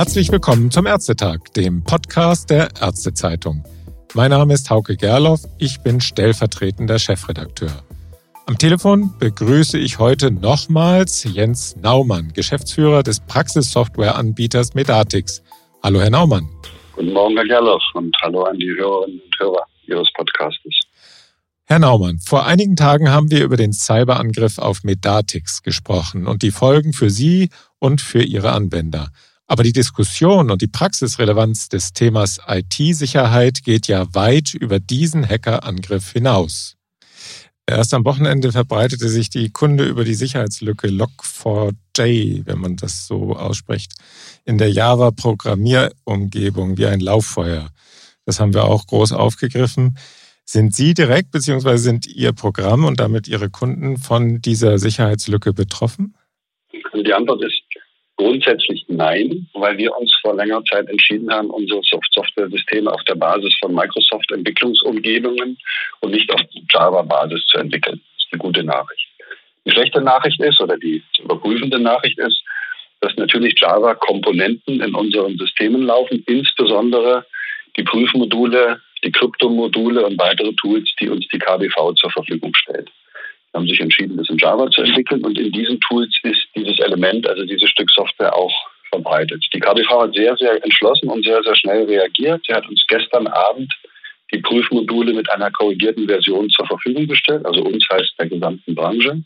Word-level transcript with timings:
Herzlich 0.00 0.32
willkommen 0.32 0.70
zum 0.70 0.86
Ärztetag, 0.86 1.52
dem 1.54 1.84
Podcast 1.84 2.48
der 2.48 2.70
Ärztezeitung. 2.80 3.62
Mein 4.14 4.30
Name 4.30 4.54
ist 4.54 4.70
Hauke 4.70 4.96
Gerloff, 4.96 5.42
ich 5.58 5.82
bin 5.82 6.00
stellvertretender 6.00 6.98
Chefredakteur. 6.98 7.84
Am 8.46 8.56
Telefon 8.56 9.12
begrüße 9.18 9.76
ich 9.76 9.98
heute 9.98 10.30
nochmals 10.30 11.24
Jens 11.24 11.76
Naumann, 11.76 12.32
Geschäftsführer 12.32 13.02
des 13.02 13.20
Praxissoftwareanbieters 13.20 14.72
Medatix. 14.72 15.42
Hallo, 15.82 16.00
Herr 16.00 16.08
Naumann. 16.08 16.48
Guten 16.94 17.12
Morgen, 17.12 17.36
Herr 17.36 17.46
Gerloff, 17.46 17.82
und 17.92 18.16
hallo 18.22 18.44
an 18.44 18.56
die 18.56 18.74
Hörerinnen 18.74 19.20
und 19.20 19.38
Hörer 19.38 19.64
Ihres 19.86 20.08
Podcastes. 20.14 20.80
Herr 21.66 21.78
Naumann, 21.78 22.20
vor 22.20 22.46
einigen 22.46 22.74
Tagen 22.74 23.10
haben 23.10 23.30
wir 23.30 23.44
über 23.44 23.58
den 23.58 23.74
Cyberangriff 23.74 24.56
auf 24.56 24.82
Medatix 24.82 25.62
gesprochen 25.62 26.26
und 26.26 26.40
die 26.40 26.52
Folgen 26.52 26.94
für 26.94 27.10
Sie 27.10 27.50
und 27.78 28.00
für 28.00 28.22
Ihre 28.22 28.52
Anwender. 28.52 29.10
Aber 29.50 29.64
die 29.64 29.72
Diskussion 29.72 30.48
und 30.48 30.62
die 30.62 30.68
Praxisrelevanz 30.68 31.68
des 31.68 31.92
Themas 31.92 32.40
IT-Sicherheit 32.46 33.64
geht 33.64 33.88
ja 33.88 34.06
weit 34.14 34.54
über 34.54 34.78
diesen 34.78 35.28
Hackerangriff 35.28 36.12
hinaus. 36.12 36.76
Erst 37.66 37.92
am 37.92 38.04
Wochenende 38.04 38.52
verbreitete 38.52 39.08
sich 39.08 39.28
die 39.28 39.50
Kunde 39.50 39.86
über 39.86 40.04
die 40.04 40.14
Sicherheitslücke 40.14 40.86
Log4j, 40.86 42.46
wenn 42.46 42.60
man 42.60 42.76
das 42.76 43.08
so 43.08 43.34
ausspricht, 43.34 43.94
in 44.44 44.56
der 44.56 44.70
Java-Programmierumgebung 44.70 46.78
wie 46.78 46.86
ein 46.86 47.00
Lauffeuer. 47.00 47.70
Das 48.26 48.38
haben 48.38 48.54
wir 48.54 48.66
auch 48.66 48.86
groß 48.86 49.10
aufgegriffen. 49.10 49.98
Sind 50.44 50.76
Sie 50.76 50.94
direkt 50.94 51.32
bzw. 51.32 51.76
sind 51.76 52.06
Ihr 52.06 52.32
Programm 52.32 52.84
und 52.84 53.00
damit 53.00 53.26
Ihre 53.26 53.50
Kunden 53.50 53.96
von 53.96 54.40
dieser 54.40 54.78
Sicherheitslücke 54.78 55.52
betroffen? 55.52 56.14
Die 56.94 57.12
Antwort 57.12 57.42
ist 57.42 57.62
grundsätzlich 58.20 58.84
nein, 58.88 59.48
weil 59.54 59.78
wir 59.78 59.96
uns 59.96 60.14
vor 60.20 60.36
längerer 60.36 60.62
Zeit 60.64 60.88
entschieden 60.88 61.32
haben, 61.32 61.48
unsere 61.48 61.80
Software-Systeme 61.82 62.92
auf 62.92 63.02
der 63.04 63.14
Basis 63.14 63.56
von 63.60 63.74
Microsoft-Entwicklungsumgebungen 63.74 65.56
und 66.00 66.10
nicht 66.10 66.30
auf 66.32 66.40
Java-Basis 66.70 67.46
zu 67.46 67.58
entwickeln. 67.58 68.00
Das 68.14 68.24
ist 68.24 68.32
eine 68.32 68.38
gute 68.40 68.62
Nachricht. 68.62 69.08
Die 69.64 69.70
schlechte 69.70 70.02
Nachricht 70.02 70.38
ist 70.40 70.60
oder 70.60 70.76
die 70.76 71.02
überprüfende 71.18 71.78
Nachricht 71.78 72.18
ist, 72.18 72.42
dass 73.00 73.16
natürlich 73.16 73.58
Java-Komponenten 73.58 74.80
in 74.80 74.94
unseren 74.94 75.38
Systemen 75.38 75.82
laufen, 75.82 76.22
insbesondere 76.26 77.24
die 77.76 77.84
Prüfmodule 77.84 78.80
die 79.02 79.12
Kryptomodule 79.12 80.04
und 80.04 80.18
weitere 80.18 80.52
Tools, 80.60 80.90
die 81.00 81.08
uns 81.08 81.26
die 81.28 81.38
KBV 81.38 81.94
zur 81.94 82.10
Verfügung 82.10 82.54
stellt. 82.54 82.90
Haben 83.52 83.66
sich 83.66 83.80
entschieden, 83.80 84.16
das 84.16 84.28
in 84.28 84.38
Java 84.38 84.70
zu 84.70 84.82
entwickeln 84.82 85.24
und 85.24 85.38
in 85.38 85.50
diesen 85.50 85.80
Tools 85.80 86.16
ist 86.22 86.46
dieses 86.54 86.78
Element, 86.78 87.28
also 87.28 87.44
dieses 87.44 87.68
Stück 87.70 87.90
Software 87.90 88.34
auch 88.34 88.52
verbreitet. 88.90 89.44
Die 89.52 89.60
KBV 89.60 90.02
hat 90.02 90.14
sehr, 90.14 90.36
sehr 90.36 90.62
entschlossen 90.62 91.08
und 91.08 91.24
sehr, 91.24 91.42
sehr 91.42 91.56
schnell 91.56 91.84
reagiert. 91.84 92.42
Sie 92.46 92.54
hat 92.54 92.68
uns 92.68 92.84
gestern 92.88 93.26
Abend 93.26 93.72
die 94.32 94.38
Prüfmodule 94.38 95.12
mit 95.12 95.28
einer 95.30 95.50
korrigierten 95.50 96.06
Version 96.06 96.48
zur 96.50 96.66
Verfügung 96.66 97.06
gestellt, 97.06 97.44
also 97.44 97.62
uns 97.62 97.84
heißt 97.90 98.14
der 98.18 98.28
gesamten 98.28 98.74
Branche. 98.74 99.22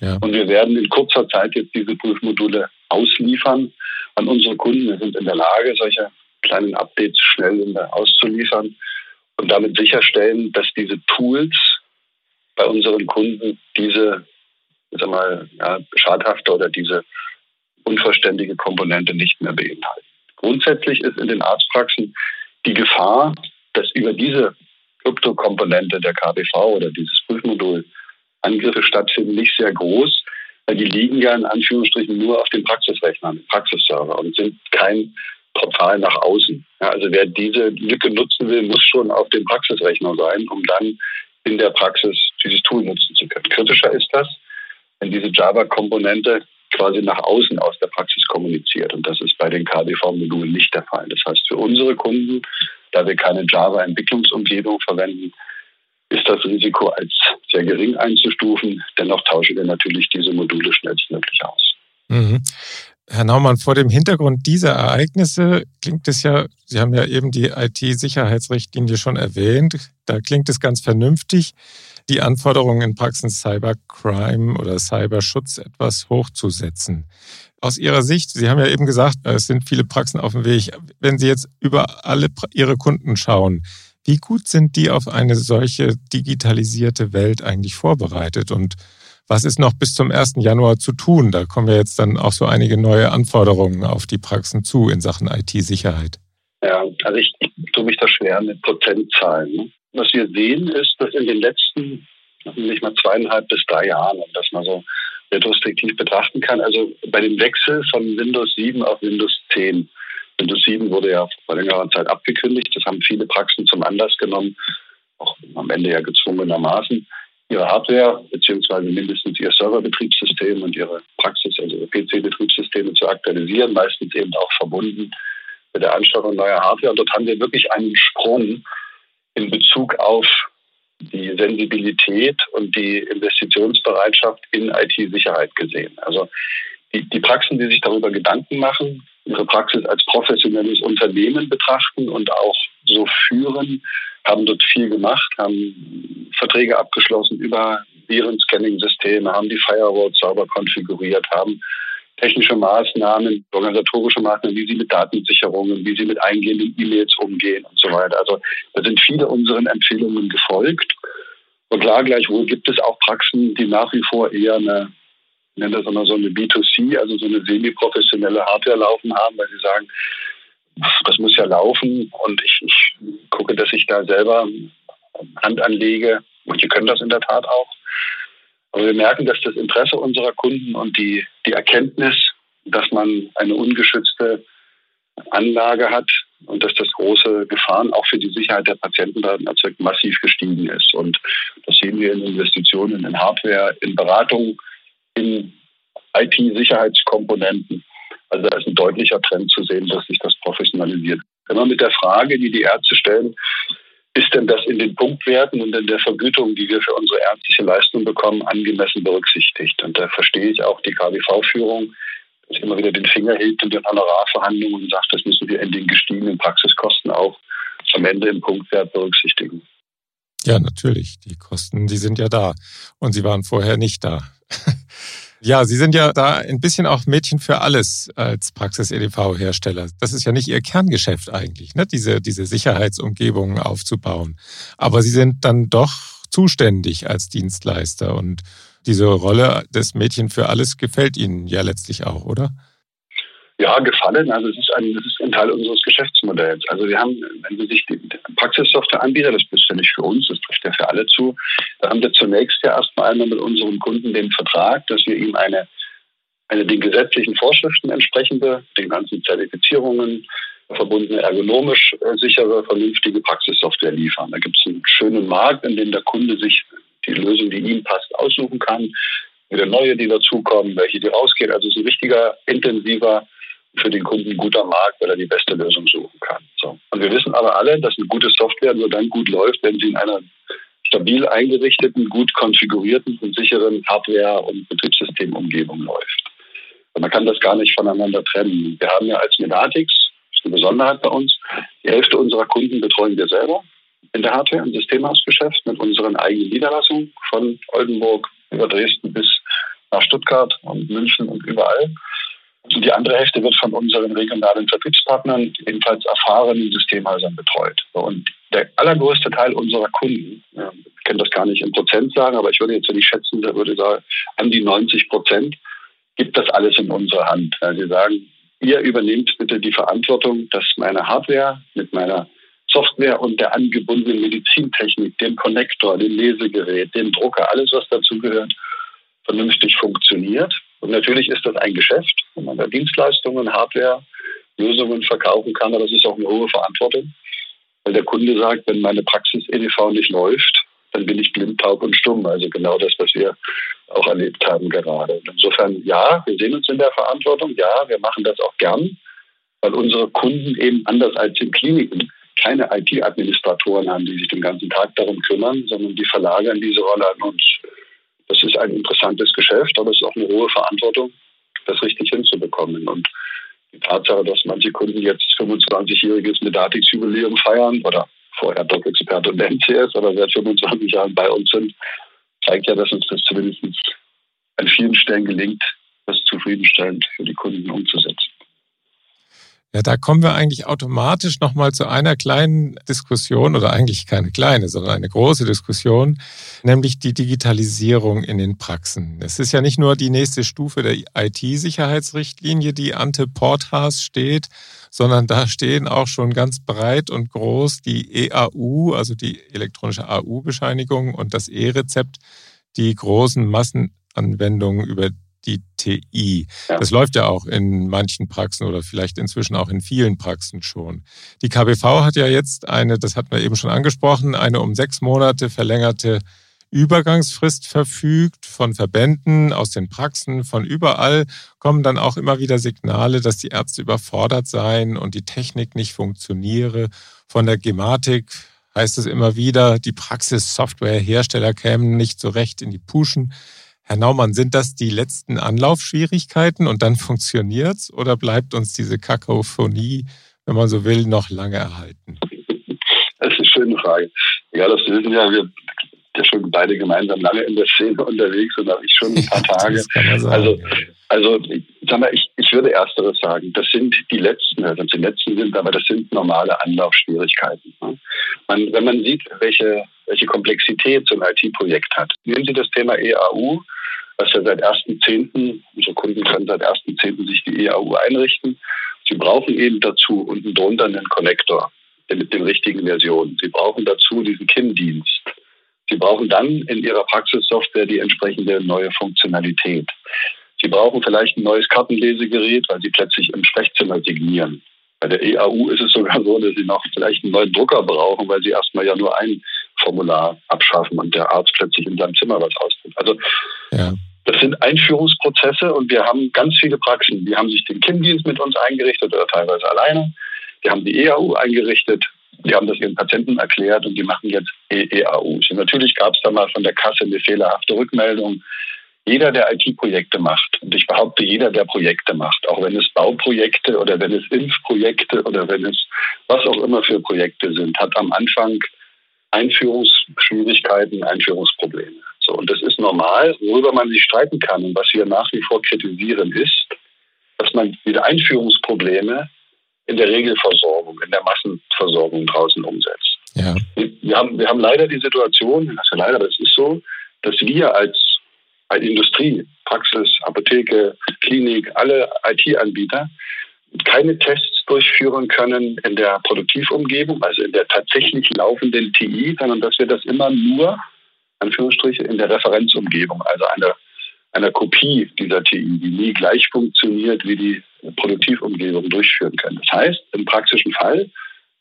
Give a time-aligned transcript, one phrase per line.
[0.00, 0.18] Ja.
[0.20, 3.72] Und wir werden in kurzer Zeit jetzt diese Prüfmodule ausliefern
[4.16, 4.88] an unsere Kunden.
[4.88, 6.08] Wir sind in der Lage, solche
[6.42, 8.74] kleinen Updates schnell auszuliefern
[9.36, 11.56] und damit sicherstellen, dass diese Tools
[12.56, 14.26] bei unseren Kunden diese,
[14.90, 17.04] sag mal, ja, schadhafte oder diese
[17.84, 20.06] unverständige Komponente nicht mehr beinhalten.
[20.36, 22.14] Grundsätzlich ist in den Arztpraxen
[22.66, 23.34] die Gefahr,
[23.74, 24.54] dass über diese
[25.02, 27.84] Kryptokomponente der KBV oder dieses Prüfmodul
[28.42, 30.22] Angriffe stattfinden, nicht sehr groß,
[30.66, 35.14] weil die liegen ja in Anführungsstrichen nur auf den Praxisrechnern, Praxisserver und sind kein
[35.54, 36.64] Portal nach außen.
[36.80, 40.98] Ja, also wer diese Lücke nutzen will, muss schon auf dem Praxisrechner sein, um dann
[41.44, 43.48] in der Praxis dieses Tool nutzen zu können.
[43.48, 44.28] Kritischer ist das,
[45.00, 48.92] wenn diese Java-Komponente quasi nach außen aus der Praxis kommuniziert.
[48.92, 51.06] Und das ist bei den KDV-Modulen nicht der Fall.
[51.08, 52.42] Das heißt, für unsere Kunden,
[52.92, 55.32] da wir keine Java-Entwicklungsumgebung verwenden,
[56.10, 57.12] ist das Risiko als
[57.50, 58.82] sehr gering einzustufen.
[58.98, 61.74] Dennoch tauschen wir natürlich diese Module schnellstmöglich aus.
[62.08, 62.42] Mhm.
[63.06, 67.48] Herr Naumann, vor dem Hintergrund dieser Ereignisse klingt es ja, Sie haben ja eben die
[67.48, 71.52] IT-Sicherheitsrichtlinie schon erwähnt, da klingt es ganz vernünftig,
[72.08, 77.04] die Anforderungen in Praxen Cybercrime oder Cyberschutz etwas hochzusetzen.
[77.60, 80.70] Aus Ihrer Sicht, Sie haben ja eben gesagt, es sind viele Praxen auf dem Weg.
[81.00, 83.64] Wenn Sie jetzt über alle Ihre Kunden schauen,
[84.04, 88.74] wie gut sind die auf eine solche digitalisierte Welt eigentlich vorbereitet und
[89.28, 90.34] was ist noch bis zum 1.
[90.38, 91.30] Januar zu tun?
[91.30, 95.00] Da kommen ja jetzt dann auch so einige neue Anforderungen auf die Praxen zu in
[95.00, 96.18] Sachen IT-Sicherheit.
[96.62, 97.32] Ja, also ich,
[97.72, 99.52] tue mich da schwer mit Prozentzahlen.
[99.52, 99.70] Ne?
[99.92, 102.06] Was wir sehen, ist, dass in den letzten,
[102.56, 104.82] nicht mal zweieinhalb bis drei Jahren, wenn das mal so
[105.32, 109.88] retrospektiv betrachten kann, also bei dem Wechsel von Windows 7 auf Windows 10,
[110.38, 114.56] Windows 7 wurde ja vor längerer Zeit abgekündigt, das haben viele Praxen zum Anlass genommen,
[115.18, 117.06] auch am Ende ja gezwungenermaßen,
[117.48, 124.14] ihre Hardware beziehungsweise mindestens ihr Serverbetriebssystem und ihre Praxis, also ihre PC-Betriebssysteme zu aktualisieren, meistens
[124.14, 125.10] eben auch verbunden
[125.72, 126.90] mit der Anschaffung neuer Hardware.
[126.90, 128.64] Und dort haben wir wirklich einen Sprung
[129.34, 130.26] in Bezug auf
[131.00, 135.92] die Sensibilität und die Investitionsbereitschaft in IT-Sicherheit gesehen.
[135.98, 136.28] Also
[136.92, 142.30] die, die Praxen, die sich darüber Gedanken machen, ihre Praxis als professionelles Unternehmen betrachten und
[142.30, 142.56] auch
[142.86, 143.82] so führen,
[144.26, 146.13] haben dort viel gemacht, haben
[146.44, 151.60] Verträge abgeschlossen über Virenscanning-Systeme, haben die Firewall sauber konfiguriert, haben
[152.18, 157.78] technische Maßnahmen, organisatorische Maßnahmen, wie sie mit Datensicherungen, wie sie mit eingehenden E-Mails umgehen und
[157.78, 158.18] so weiter.
[158.20, 158.40] Also
[158.74, 160.94] da sind viele unseren Empfehlungen gefolgt.
[161.70, 164.92] Und klar, gleichwohl gibt es auch Praxen, die nach wie vor eher eine,
[165.56, 169.48] ich nenne das immer so eine B2C, also so eine semi-professionelle Hardware laufen haben, weil
[169.48, 169.88] sie sagen,
[171.04, 174.46] das muss ja laufen und ich, ich gucke, dass ich da selber
[175.42, 176.20] Hand anlege.
[176.46, 177.68] Die können das in der Tat auch.
[178.72, 182.16] Aber wir merken, dass das Interesse unserer Kunden und die, die Erkenntnis,
[182.64, 184.44] dass man eine ungeschützte
[185.30, 186.10] Anlage hat
[186.46, 190.92] und dass das große Gefahren auch für die Sicherheit der Patientendaten erzeugt, massiv gestiegen ist.
[190.94, 191.18] Und
[191.66, 194.60] das sehen wir in Investitionen in Hardware, in Beratung,
[195.14, 195.52] in
[196.16, 197.84] IT-Sicherheitskomponenten.
[198.30, 201.20] Also da ist ein deutlicher Trend zu sehen, dass sich das professionalisiert.
[201.48, 203.34] Immer mit der Frage, die die Ärzte stellen,
[204.14, 207.64] ist denn das in den Punktwerten und in der Vergütung, die wir für unsere ärztliche
[207.64, 209.82] Leistung bekommen, angemessen berücksichtigt?
[209.82, 211.92] Und da verstehe ich auch die KBV-Führung,
[212.48, 215.72] dass immer wieder den Finger hebt in den Honorarverhandlungen und sagt, das müssen wir in
[215.72, 217.38] den gestiegenen Praxiskosten auch
[217.94, 219.62] am Ende im Punktwert berücksichtigen.
[220.44, 221.18] Ja, natürlich.
[221.20, 222.54] Die Kosten, die sind ja da.
[222.98, 224.22] Und sie waren vorher nicht da.
[225.44, 229.88] Ja, Sie sind ja da ein bisschen auch Mädchen für alles als Praxis-EDV-Hersteller.
[230.00, 231.86] Das ist ja nicht Ihr Kerngeschäft eigentlich, ne?
[231.86, 234.38] diese, diese Sicherheitsumgebungen aufzubauen.
[234.78, 235.92] Aber Sie sind dann doch
[236.30, 238.40] zuständig als Dienstleister und
[238.86, 242.54] diese Rolle des Mädchen für alles gefällt Ihnen ja letztlich auch, oder?
[243.60, 244.30] Ja, gefallen.
[244.32, 246.64] Also es ist ein, das ist ein Teil unseres Geschäftsmodells.
[246.68, 248.00] Also wir haben, wenn Sie sich die
[248.34, 251.36] Praxissoftware anbieten, das ist ja nicht für uns, das trifft ja für alle zu,
[251.78, 255.36] da haben wir zunächst ja erstmal einmal mit unserem Kunden den Vertrag, dass wir ihm
[255.36, 255.68] eine,
[256.48, 260.26] eine den gesetzlichen Vorschriften entsprechende, den ganzen Zertifizierungen
[260.72, 264.32] verbundene, ergonomisch äh, sichere, vernünftige Praxissoftware liefern.
[264.32, 266.64] Da gibt es einen schönen Markt, in dem der Kunde sich
[267.06, 268.90] die Lösung, die ihm passt, aussuchen kann
[269.50, 271.52] wieder neue, die dazukommen, welche die rausgehen.
[271.52, 273.26] Also es ist ein richtiger, intensiver
[273.76, 276.42] für den Kunden guter Markt, weil er die beste Lösung suchen kann.
[276.56, 276.78] So.
[276.90, 279.88] Und wir wissen aber alle, dass eine gute Software nur dann gut läuft, wenn sie
[279.88, 280.20] in einer
[280.86, 286.24] stabil eingerichteten, gut konfigurierten und sicheren Hardware- und Betriebssystemumgebung läuft.
[286.92, 288.76] Und man kann das gar nicht voneinander trennen.
[288.78, 291.36] Wir haben ja als Medatix, das ist eine Besonderheit bei uns,
[291.84, 293.62] die Hälfte unserer Kunden betreuen wir selber
[294.12, 299.26] in der Hardware- und Systemhausgeschäft mit unseren eigenen Niederlassungen von Oldenburg über Dresden bis
[299.90, 301.92] nach Stuttgart und München und überall.
[302.76, 307.80] Die andere Hälfte wird von unseren regionalen Vertriebspartnern, ebenfalls erfahrenen Systemhäusern betreut.
[307.92, 312.50] Und der allergrößte Teil unserer Kunden, ich kann das gar nicht in Prozent sagen, aber
[312.50, 314.02] ich würde jetzt nicht schätzen, da würde sagen,
[314.36, 315.56] an die 90 Prozent
[316.16, 317.54] gibt das alles in unserer Hand.
[317.60, 318.28] Sie sagen,
[318.60, 322.28] ihr übernehmt bitte die Verantwortung, dass meine Hardware mit meiner
[322.68, 328.52] Software und der angebundenen Medizintechnik, dem Konnektor, dem Lesegerät, dem Drucker, alles, was dazu gehört,
[329.24, 330.52] vernünftig funktioniert.
[330.84, 334.02] Und natürlich ist das ein Geschäft, wenn man da Dienstleistungen, Hardware,
[334.58, 337.10] Lösungen verkaufen kann, aber das ist auch eine hohe Verantwortung.
[337.84, 340.54] Weil der Kunde sagt, wenn meine Praxis EDV nicht läuft,
[340.92, 342.26] dann bin ich blind, taub und stumm.
[342.26, 343.34] Also genau das, was wir
[343.88, 345.22] auch erlebt haben gerade.
[345.26, 347.54] Insofern, ja, wir sehen uns in der Verantwortung.
[347.56, 348.94] Ja, wir machen das auch gern,
[349.62, 354.68] weil unsere Kunden eben anders als in Kliniken keine IT-Administratoren haben, die sich den ganzen
[354.68, 357.42] Tag darum kümmern, sondern die verlagern diese Rolle an uns.
[358.28, 361.12] Das ist ein interessantes Geschäft, aber es ist auch eine hohe Verantwortung,
[361.66, 362.86] das richtig hinzubekommen.
[362.88, 363.08] Und
[363.72, 370.14] die Tatsache, dass manche Kunden jetzt 25-jähriges Medatix-Jubiläum feiern oder vorher Doc-Experte und NCS, aber
[370.14, 371.74] seit 25 Jahren bei uns sind,
[372.44, 373.62] zeigt ja, dass uns das zumindest
[374.56, 375.62] an vielen Stellen gelingt,
[376.06, 378.23] das zufriedenstellend für die Kunden umzusetzen.
[379.74, 384.68] Ja, da kommen wir eigentlich automatisch nochmal zu einer kleinen Diskussion oder eigentlich keine kleine,
[384.68, 386.20] sondern eine große Diskussion,
[386.62, 389.18] nämlich die Digitalisierung in den Praxen.
[389.20, 394.46] Es ist ja nicht nur die nächste Stufe der IT-Sicherheitsrichtlinie, die ante Portas steht,
[394.90, 401.14] sondern da stehen auch schon ganz breit und groß die EAU, also die elektronische AU-Bescheinigung
[401.14, 402.18] und das E-Rezept,
[402.76, 405.10] die großen Massenanwendungen, über
[405.46, 406.46] die TI.
[406.68, 406.78] Ja.
[406.78, 411.02] Das läuft ja auch in manchen Praxen oder vielleicht inzwischen auch in vielen Praxen schon.
[411.42, 415.00] Die KBV hat ja jetzt eine, das hatten wir eben schon angesprochen, eine um sechs
[415.00, 416.20] Monate verlängerte
[416.74, 421.24] Übergangsfrist verfügt von Verbänden, aus den Praxen, von überall
[421.60, 425.92] kommen dann auch immer wieder Signale, dass die Ärzte überfordert seien und die Technik nicht
[425.92, 426.88] funktioniere.
[427.28, 428.32] Von der Gematik
[428.74, 433.32] heißt es immer wieder, die Praxissoftwarehersteller kämen nicht so recht in die Puschen.
[433.86, 440.06] Herr Naumann, sind das die letzten Anlaufschwierigkeiten und dann funktioniert's oder bleibt uns diese Kakophonie,
[440.46, 442.18] wenn man so will, noch lange erhalten?
[443.18, 444.10] Das ist eine schöne Frage.
[444.52, 445.50] Ja, das wissen ja, wir
[446.16, 449.42] ja schon beide gemeinsam lange in der Szene unterwegs und habe ich schon ein paar
[449.58, 449.82] Tage.
[450.28, 450.58] also,
[451.08, 451.40] also
[451.88, 453.52] sag mal, ich, ich würde ersteres sagen.
[453.52, 457.74] Das sind die letzten, also die letzten sind, aber das sind normale Anlaufschwierigkeiten.
[457.82, 457.98] Ne?
[458.48, 462.12] Man, wenn man sieht, welche, welche Komplexität so ein IT-Projekt hat.
[462.24, 463.60] Nehmen Sie das Thema EAU,
[464.18, 467.26] was ja seit 1.10., unsere Kunden können seit 1.10.
[467.26, 468.58] sich die EAU einrichten.
[469.08, 471.70] Sie brauchen eben dazu unten drunter einen Connector
[472.10, 473.36] mit den richtigen Versionen.
[473.40, 475.22] Sie brauchen dazu diesen KIM-Dienst.
[475.90, 479.88] Sie brauchen dann in Ihrer Praxissoftware die entsprechende neue Funktionalität.
[480.62, 484.62] Sie brauchen vielleicht ein neues Kartenlesegerät, weil Sie plötzlich im Sprechzimmer signieren.
[485.00, 488.26] Bei der EAU ist es sogar so, dass Sie noch vielleicht einen neuen Drucker brauchen,
[488.28, 489.42] weil Sie erstmal ja nur ein
[489.84, 492.98] Formular abschaffen und der Arzt plötzlich in seinem Zimmer was ausdruckt.
[492.98, 493.16] Also
[493.72, 493.92] ja.
[494.24, 497.24] Das sind Einführungsprozesse und wir haben ganz viele Praxen.
[497.26, 500.12] Die haben sich den KIM-Dienst mit uns eingerichtet oder teilweise alleine.
[500.64, 502.04] Die haben die EAU eingerichtet.
[502.38, 505.50] Die haben das ihren Patienten erklärt und die machen jetzt EAUs.
[505.50, 508.42] Und natürlich gab es da mal von der Kasse eine fehlerhafte Rückmeldung.
[509.06, 513.78] Jeder, der IT-Projekte macht, und ich behaupte, jeder, der Projekte macht, auch wenn es Bauprojekte
[513.78, 515.86] oder wenn es Impfprojekte oder wenn es
[516.28, 518.58] was auch immer für Projekte sind, hat am Anfang
[519.34, 522.00] Einführungsschwierigkeiten, Einführungsprobleme.
[522.20, 523.36] So, und das ist normal.
[523.40, 526.66] Worüber man sich streiten kann und was wir nach wie vor kritisieren, ist,
[527.38, 529.28] dass man diese Einführungsprobleme
[529.86, 533.18] in der Regelversorgung, in der Massenversorgung draußen umsetzt.
[533.34, 533.54] Ja.
[533.74, 536.80] Wir, haben, wir haben leider die Situation, das ist ja leider, das ist so,
[537.22, 537.98] dass wir als,
[538.68, 543.08] als Industrie, Praxis, Apotheke, Klinik, alle IT-Anbieter
[543.84, 549.78] keine Tests durchführen können in der Produktivumgebung, also in der tatsächlich laufenden TI, sondern dass
[549.78, 550.78] wir das immer nur,
[551.40, 553.74] Anführungsstriche, in der Referenzumgebung, also einer,
[554.32, 557.62] einer Kopie dieser TI, die nie gleich funktioniert wie die
[557.96, 559.60] Produktivumgebung durchführen können.
[559.62, 561.10] Das heißt, im praktischen Fall,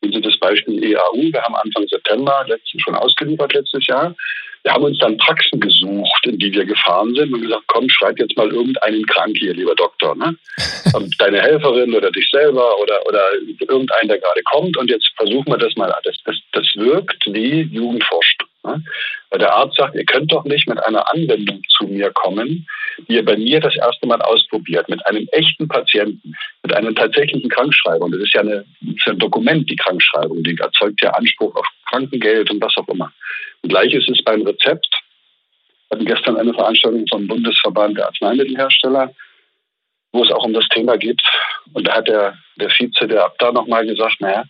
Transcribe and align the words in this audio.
wenn 0.02 0.12
Sie 0.12 0.22
das 0.22 0.38
Beispiel 0.38 0.84
EAU, 0.84 1.32
wir 1.32 1.42
haben 1.42 1.56
Anfang 1.56 1.88
September 1.88 2.46
letztens 2.48 2.84
schon 2.84 2.96
ausgeliefert 2.96 3.54
letztes 3.54 3.88
Jahr, 3.88 4.16
wir 4.64 4.74
haben 4.74 4.86
uns 4.86 4.98
dann 5.00 5.18
Praxen 5.18 5.60
gesucht, 5.60 6.26
in 6.26 6.40
die 6.40 6.54
wir 6.54 6.66
gefahren 6.66 7.14
sind 7.16 7.34
und 7.34 7.42
gesagt, 7.42 7.64
komm, 7.68 7.90
schreib 7.90 8.18
jetzt 8.18 8.38
mal 8.38 8.50
irgendeinen 8.50 9.06
krank 9.06 9.36
hier, 9.38 9.54
lieber 9.54 9.76
Doktor. 9.76 10.16
Ne? 10.16 10.36
Deine 11.18 11.42
Helferin 11.42 11.94
oder 11.94 12.12
dich 12.12 12.28
selber 12.32 12.80
oder, 12.80 13.06
oder 13.06 13.22
irgendeinen, 13.60 14.08
der 14.08 14.20
gerade 14.20 14.42
kommt 14.44 14.78
und 14.78 14.90
jetzt 14.90 15.10
versuchen 15.18 15.52
wir 15.52 15.58
das 15.58 15.76
mal. 15.76 15.94
Das, 16.04 16.16
das, 16.26 16.38
das 16.54 16.68
wirkt 16.76 17.26
wie 17.28 17.62
Jugendforscht. 17.64 18.44
Ne? 18.64 18.82
Weil 19.30 19.40
der 19.40 19.54
Arzt 19.54 19.76
sagt, 19.76 19.96
ihr 19.96 20.06
könnt 20.06 20.32
doch 20.32 20.46
nicht 20.46 20.68
mit 20.70 20.82
einer 20.82 21.12
Anwendung 21.14 21.62
zu 21.78 21.86
mir 21.86 22.12
kommen, 22.12 22.66
die 23.10 23.16
ihr 23.16 23.26
bei 23.26 23.36
mir 23.36 23.60
das 23.60 23.76
erste 23.76 24.08
Mal 24.08 24.22
ausprobiert, 24.22 24.88
mit 24.88 25.06
einem 25.08 25.28
echten 25.32 25.68
Patienten, 25.68 26.36
mit 26.62 26.74
einem 26.74 26.96
tatsächlichen 26.96 27.50
Krankschreibung. 27.50 28.12
Das 28.12 28.22
ist 28.22 28.34
ja 28.34 28.42
eine, 28.42 28.64
ist 28.82 29.08
ein 29.08 29.20
Dokument, 29.20 29.70
die 29.70 29.76
Krankschreibung, 29.76 30.44
die 30.44 30.58
erzeugt 30.58 31.02
ja 31.02 31.10
Anspruch 31.10 31.54
auf 31.56 31.68
Krankengeld 31.90 32.50
und 32.52 32.62
was 32.62 32.78
auch 32.78 32.88
immer. 32.88 33.12
Gleich 33.64 33.94
ist 33.94 34.10
es 34.10 34.22
beim 34.24 34.42
Rezept. 34.44 34.88
Wir 35.90 35.96
hatten 35.96 36.06
gestern 36.06 36.38
eine 36.38 36.54
Veranstaltung 36.54 37.06
vom 37.10 37.28
Bundesverband 37.28 37.98
der 37.98 38.08
Arzneimittelhersteller, 38.08 39.14
wo 40.12 40.24
es 40.24 40.32
auch 40.32 40.46
um 40.46 40.54
das 40.54 40.68
Thema 40.70 40.98
geht. 40.98 41.22
Und 41.74 41.88
da 41.88 41.96
hat 41.96 42.08
der, 42.08 42.38
der 42.58 42.70
Vize 42.70 43.08
der 43.08 43.24
Abda 43.26 43.52
nochmal 43.52 43.86
gesagt, 43.86 44.20
naja, 44.20 44.44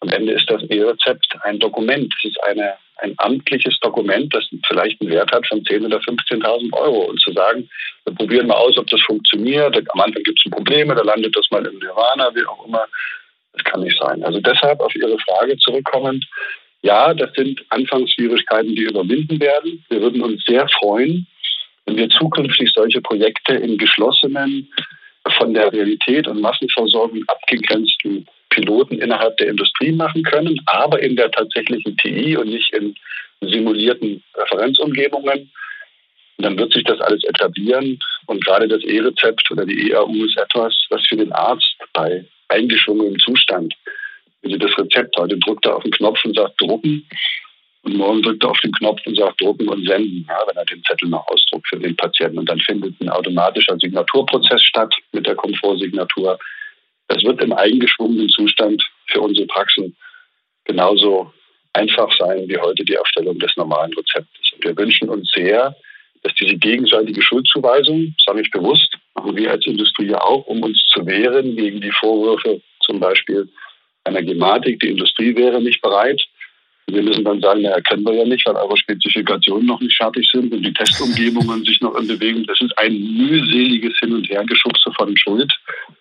am 0.00 0.08
Ende 0.08 0.32
ist 0.32 0.48
das 0.48 0.62
E-Rezept 0.62 1.36
ein 1.42 1.58
Dokument. 1.58 2.14
Es 2.18 2.30
ist 2.30 2.42
eine, 2.44 2.74
ein 2.98 3.14
amtliches 3.18 3.78
Dokument, 3.80 4.32
das 4.32 4.46
vielleicht 4.66 5.00
einen 5.00 5.10
Wert 5.10 5.32
hat 5.32 5.46
von 5.46 5.62
10.000 5.62 5.86
oder 5.86 5.98
15.000 5.98 6.72
Euro. 6.72 7.10
Und 7.10 7.20
zu 7.20 7.32
sagen, 7.32 7.68
wir 8.04 8.14
probieren 8.14 8.46
mal 8.46 8.54
aus, 8.54 8.78
ob 8.78 8.86
das 8.86 9.00
funktioniert. 9.02 9.76
Am 9.76 10.00
Anfang 10.00 10.22
gibt 10.22 10.40
es 10.44 10.50
Probleme, 10.50 10.94
da 10.94 11.02
landet 11.02 11.36
das 11.36 11.50
mal 11.50 11.66
im 11.66 11.78
Nirvana, 11.78 12.34
wie 12.34 12.46
auch 12.46 12.66
immer. 12.66 12.86
Das 13.52 13.64
kann 13.64 13.80
nicht 13.80 13.98
sein. 14.00 14.22
Also 14.22 14.40
deshalb 14.40 14.80
auf 14.80 14.94
Ihre 14.94 15.18
Frage 15.18 15.56
zurückkommend, 15.58 16.24
ja, 16.82 17.12
das 17.14 17.32
sind 17.34 17.62
Anfangsschwierigkeiten, 17.68 18.74
die 18.74 18.82
überwinden 18.82 19.40
werden. 19.40 19.84
Wir 19.88 20.00
würden 20.00 20.22
uns 20.22 20.42
sehr 20.44 20.66
freuen, 20.68 21.26
wenn 21.86 21.96
wir 21.96 22.08
zukünftig 22.08 22.70
solche 22.74 23.00
Projekte 23.00 23.54
in 23.54 23.76
geschlossenen, 23.76 24.68
von 25.36 25.52
der 25.52 25.72
Realität 25.72 26.26
und 26.26 26.40
Massenversorgung 26.40 27.22
abgegrenzten 27.26 28.26
Piloten 28.48 28.98
innerhalb 28.98 29.36
der 29.36 29.48
Industrie 29.48 29.92
machen 29.92 30.22
können, 30.22 30.58
aber 30.66 31.00
in 31.02 31.14
der 31.14 31.30
tatsächlichen 31.30 31.96
TI 31.98 32.36
und 32.36 32.48
nicht 32.48 32.72
in 32.72 32.94
simulierten 33.40 34.22
Referenzumgebungen. 34.34 35.50
Und 36.38 36.44
dann 36.44 36.58
wird 36.58 36.72
sich 36.72 36.84
das 36.84 37.00
alles 37.00 37.22
etablieren. 37.24 37.98
Und 38.26 38.44
gerade 38.44 38.66
das 38.66 38.82
E-Rezept 38.82 39.50
oder 39.50 39.66
die 39.66 39.90
EAU 39.90 40.24
ist 40.24 40.38
etwas, 40.38 40.74
was 40.88 41.06
für 41.06 41.16
den 41.16 41.32
Arzt 41.32 41.76
bei 41.92 42.24
eingeschwungenem 42.48 43.18
Zustand, 43.20 43.74
Sie 44.42 44.58
das 44.58 44.76
Rezept 44.78 45.16
heute 45.18 45.38
drückt 45.38 45.66
er 45.66 45.76
auf 45.76 45.82
den 45.82 45.92
Knopf 45.92 46.24
und 46.24 46.36
sagt 46.36 46.60
drucken 46.60 47.06
und 47.82 47.96
morgen 47.96 48.22
drückt 48.22 48.42
er 48.42 48.50
auf 48.50 48.60
den 48.60 48.72
Knopf 48.72 49.00
und 49.06 49.16
sagt 49.16 49.40
drucken 49.40 49.68
und 49.68 49.86
senden, 49.86 50.26
ja, 50.28 50.38
wenn 50.46 50.56
er 50.56 50.64
den 50.64 50.82
Zettel 50.84 51.08
noch 51.08 51.26
ausdruckt 51.28 51.66
für 51.68 51.78
den 51.78 51.96
Patienten. 51.96 52.38
Und 52.38 52.48
dann 52.48 52.60
findet 52.60 53.00
ein 53.00 53.08
automatischer 53.08 53.76
Signaturprozess 53.78 54.62
statt 54.62 54.94
mit 55.12 55.26
der 55.26 55.34
Komfortsignatur. 55.34 56.38
Es 57.08 57.22
wird 57.24 57.42
im 57.42 57.52
eingeschwungenen 57.52 58.28
Zustand 58.28 58.82
für 59.06 59.20
unsere 59.20 59.46
Praxen 59.46 59.96
genauso 60.64 61.32
einfach 61.72 62.10
sein 62.18 62.48
wie 62.48 62.58
heute 62.58 62.84
die 62.84 62.94
Erstellung 62.94 63.38
des 63.38 63.56
normalen 63.56 63.92
Rezeptes. 63.92 64.52
Und 64.54 64.64
wir 64.64 64.76
wünschen 64.76 65.08
uns 65.08 65.30
sehr, 65.34 65.74
dass 66.22 66.34
diese 66.34 66.56
gegenseitige 66.56 67.22
Schuldzuweisung, 67.22 68.14
sage 68.24 68.42
ich 68.42 68.50
bewusst, 68.50 68.94
machen 69.14 69.36
wir 69.36 69.50
als 69.50 69.66
Industrie 69.66 70.08
ja 70.08 70.20
auch, 70.20 70.46
um 70.46 70.62
uns 70.62 70.84
zu 70.92 71.06
wehren 71.06 71.56
gegen 71.56 71.80
die 71.80 71.92
Vorwürfe 71.92 72.60
zum 72.84 73.00
Beispiel 73.00 73.48
einer 74.04 74.22
Gematik. 74.22 74.80
Die 74.80 74.90
Industrie 74.90 75.34
wäre 75.36 75.60
nicht 75.60 75.80
bereit. 75.80 76.20
Wir 76.86 77.02
müssen 77.02 77.24
dann 77.24 77.40
sagen, 77.40 77.62
naja, 77.62 77.80
können 77.82 78.04
wir 78.04 78.14
ja 78.14 78.24
nicht, 78.24 78.44
weil 78.46 78.56
eure 78.56 78.76
Spezifikationen 78.76 79.66
noch 79.66 79.80
nicht 79.80 79.96
fertig 79.96 80.28
sind 80.32 80.52
und 80.52 80.62
die 80.62 80.72
Testumgebungen 80.72 81.64
sich 81.64 81.80
noch 81.80 81.94
in 81.96 82.08
Bewegung. 82.08 82.44
Das 82.46 82.60
ist 82.60 82.76
ein 82.78 82.94
mühseliges 82.94 83.96
Hin- 84.00 84.14
und 84.14 84.28
Hergeschubse 84.28 84.90
von 84.96 85.16
Schuld. 85.16 85.52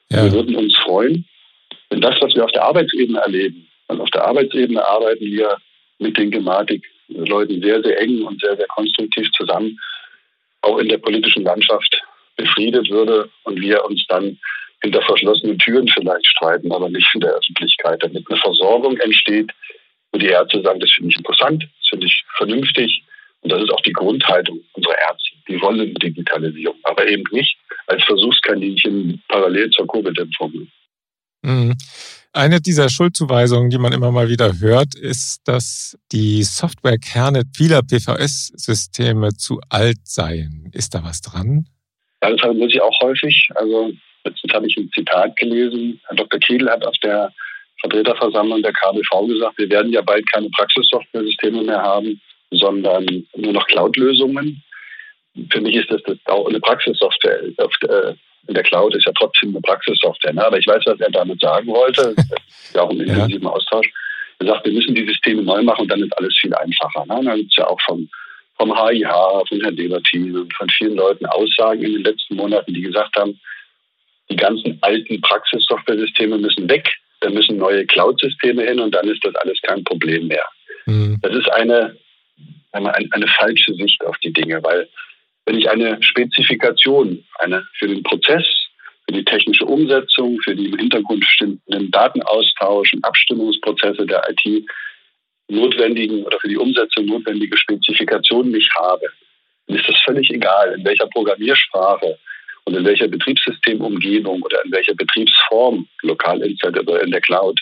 Ja. 0.10 0.24
Wir 0.24 0.32
würden 0.32 0.56
uns 0.56 0.75
freuen, 0.77 1.25
wenn 1.89 2.01
das, 2.01 2.15
was 2.22 2.34
wir 2.34 2.46
auf 2.46 2.51
der 2.51 2.63
Arbeitsebene 2.63 3.20
erleben, 3.20 3.68
und 3.89 4.01
auf 4.01 4.10
der 4.12 4.25
Arbeitsebene 4.25 4.86
arbeiten 4.86 5.25
wir 5.25 5.58
mit 5.98 6.15
den 6.18 6.32
Gematik-Leuten 6.32 7.62
sehr, 7.62 7.82
sehr 7.82 8.00
eng 8.00 8.22
und 8.22 8.39
sehr, 8.39 8.56
sehr 8.56 8.68
konstruktiv 8.68 9.27
zusammen, 9.32 9.77
auch 10.62 10.77
in 10.77 10.89
der 10.89 11.00
politischen 11.00 11.44
Landschaft 11.44 12.00
befriedet 12.38 12.89
würde 12.89 13.29
und 13.44 13.60
wir 13.60 13.84
uns 13.86 14.06
dann 14.08 14.38
hinter 14.81 15.01
verschlossenen 15.01 15.57
Türen 15.59 15.88
vielleicht 15.88 16.25
streiten, 16.25 16.71
aber 16.71 16.89
nicht 16.89 17.07
in 17.13 17.21
der 17.21 17.33
Öffentlichkeit, 17.33 18.01
damit 18.01 18.25
eine 18.29 18.39
Versorgung 18.39 18.98
entsteht, 18.98 19.51
wo 20.12 20.19
die 20.19 20.27
Ärzte 20.27 20.62
sagen, 20.62 20.79
das 20.79 20.91
finde 20.91 21.09
ich 21.12 21.17
interessant, 21.17 21.63
das 21.63 21.89
finde 21.89 22.05
ich 22.05 22.24
vernünftig 22.38 23.03
und 23.41 23.51
das 23.51 23.62
ist 23.63 23.71
auch 23.71 23.81
die 23.81 23.93
Grundhaltung 23.93 24.59
unserer 24.74 24.98
Ärzte. 25.09 25.29
Die 25.48 25.62
wollen 25.62 25.93
Digitalisierung, 25.95 26.77
aber 26.83 27.07
eben 27.07 27.24
nicht 27.31 27.57
als 27.88 28.03
Versuchskaninchen 28.03 29.21
parallel 29.27 29.69
zur 29.71 29.88
Covid-Impfung. 29.88 30.67
Mhm. 31.41 31.75
Eine 32.31 32.62
dieser 32.62 32.89
Schuldzuweisungen, 32.89 33.71
die 33.71 33.79
man 33.79 33.91
immer 33.91 34.12
mal 34.12 34.29
wieder 34.29 34.59
hört, 34.59 34.93
ist, 34.93 35.48
dass 35.48 35.98
die 36.12 36.43
Softwarekerne 36.43 37.43
vieler 37.55 37.81
PVS-Systeme 37.81 39.33
zu 39.33 39.59
alt 39.69 39.98
seien. 40.03 40.69
Ist 40.71 40.93
da 40.93 41.03
was 41.03 41.21
dran? 41.21 41.65
Ja, 42.21 42.29
das 42.29 42.55
muss 42.55 42.71
ich 42.71 42.81
auch 42.81 43.01
häufig. 43.01 43.50
Also 43.55 43.91
letztens 44.24 44.54
habe 44.54 44.68
ich 44.68 44.78
ein 44.78 44.90
Zitat 44.94 45.36
gelesen. 45.38 46.00
Herr 46.08 46.16
Dr. 46.16 46.40
Kiel 46.40 46.70
hat 46.70 46.86
auf 46.86 46.98
der 47.04 47.32
Vertreterversammlung 47.82 48.62
der 48.62 48.74
KBV 48.74 49.28
gesagt, 49.28 49.58
wir 49.58 49.70
werden 49.70 49.92
ja 49.92 50.02
bald 50.02 50.30
keine 50.32 50.50
Praxissoftware-Systeme 50.50 51.64
mehr 51.64 51.82
haben, 51.82 52.20
sondern 52.52 53.06
nur 53.36 53.54
noch 53.54 53.66
Cloud-Lösungen. 53.68 54.62
Für 55.52 55.62
mich 55.62 55.76
ist 55.76 55.92
das, 55.92 56.02
das 56.04 56.18
auch 56.26 56.48
eine 56.48 56.60
Praxissoftware. 56.60 57.44
Äh, 57.44 58.14
in 58.48 58.56
der 58.56 58.64
Cloud 58.64 58.96
ist 58.96 59.06
ja 59.06 59.14
trotzdem 59.18 59.50
eine 59.50 59.62
Praxissoftware. 59.62 60.34
Ne? 60.34 60.46
Aber 60.46 60.58
ich 60.58 60.68
weiß, 60.68 60.84
was 60.86 61.00
er 61.00 61.12
damit 61.12 61.40
sagen 61.40 61.68
wollte. 61.68 62.16
ja 62.74 62.82
auch 62.82 62.90
im 62.90 63.02
intensiven 63.02 63.44
ja. 63.44 63.50
Austausch. 63.50 63.92
Er 64.40 64.48
sagt, 64.48 64.66
wir 64.66 64.74
müssen 64.74 64.96
die 64.96 65.06
Systeme 65.06 65.44
neu 65.44 65.62
machen 65.62 65.82
und 65.84 65.92
dann 65.92 66.02
ist 66.02 66.18
alles 66.18 66.36
viel 66.40 66.54
einfacher. 66.56 67.06
Ne? 67.06 67.24
Dann 67.24 67.38
gibt 67.38 67.52
es 67.52 67.58
ja 67.58 67.68
auch 67.68 67.80
vom, 67.86 68.10
vom 68.58 68.74
HIH, 68.76 69.48
von 69.48 69.62
Herrn 69.62 69.76
Debertin 69.76 70.36
und 70.36 70.54
von 70.56 70.70
vielen 70.70 70.96
Leuten 70.96 71.26
Aussagen 71.28 71.84
in 71.84 71.94
den 71.94 72.04
letzten 72.04 72.36
Monaten, 72.36 72.74
die 72.74 72.82
gesagt 72.82 73.16
haben, 73.18 73.40
die 74.29 74.36
ganzen 74.36 74.77
alten 74.81 75.21
Praxissoftware-Systeme 75.21 76.38
müssen 76.38 76.69
weg, 76.69 76.88
da 77.21 77.29
müssen 77.29 77.57
neue 77.57 77.86
Cloud-Systeme 77.86 78.63
hin 78.63 78.79
und 78.79 78.93
dann 78.93 79.07
ist 79.07 79.25
das 79.25 79.36
alles 79.36 79.59
kein 79.62 79.83
Problem 79.83 80.27
mehr. 80.27 80.45
Mhm. 80.86 81.17
Das 81.21 81.36
ist 81.36 81.50
eine, 81.50 81.98
eine, 82.71 82.93
eine 82.93 83.27
falsche 83.27 83.74
Sicht 83.74 84.03
auf 84.05 84.17
die 84.19 84.31
Dinge, 84.31 84.63
weil 84.63 84.88
wenn 85.45 85.57
ich 85.57 85.69
eine 85.69 86.01
Spezifikation 86.01 87.25
eine 87.39 87.65
für 87.77 87.88
den 87.88 88.03
Prozess, 88.03 88.45
für 89.07 89.13
die 89.13 89.25
technische 89.25 89.65
Umsetzung, 89.65 90.39
für 90.43 90.55
die 90.55 90.67
im 90.67 90.77
Hintergrund 90.77 91.25
stehenden 91.25 91.89
Datenaustausch 91.89 92.93
und 92.93 93.03
Abstimmungsprozesse 93.03 94.05
der 94.05 94.24
IT 94.29 94.63
notwendigen 95.48 96.24
oder 96.24 96.39
für 96.39 96.48
die 96.48 96.57
Umsetzung 96.57 97.07
notwendige 97.07 97.57
Spezifikation 97.57 98.51
nicht 98.51 98.71
habe, 98.75 99.07
dann 99.65 99.77
ist 99.77 99.89
das 99.89 100.00
völlig 100.05 100.29
egal, 100.29 100.75
in 100.77 100.86
welcher 100.86 101.07
Programmiersprache 101.07 102.19
und 102.66 102.75
in 102.75 102.86
welcher 102.86 103.08
Betriebssystemumgebung 103.08 104.42
oder 104.42 104.63
in 104.63 104.72
welcher 104.72 104.96
Betriebsform, 104.96 105.88
lokal 106.01 106.42
installiert 106.42 106.88
oder 106.88 107.01
in 107.01 107.12
der 107.12 107.22
Cloud, 107.22 107.60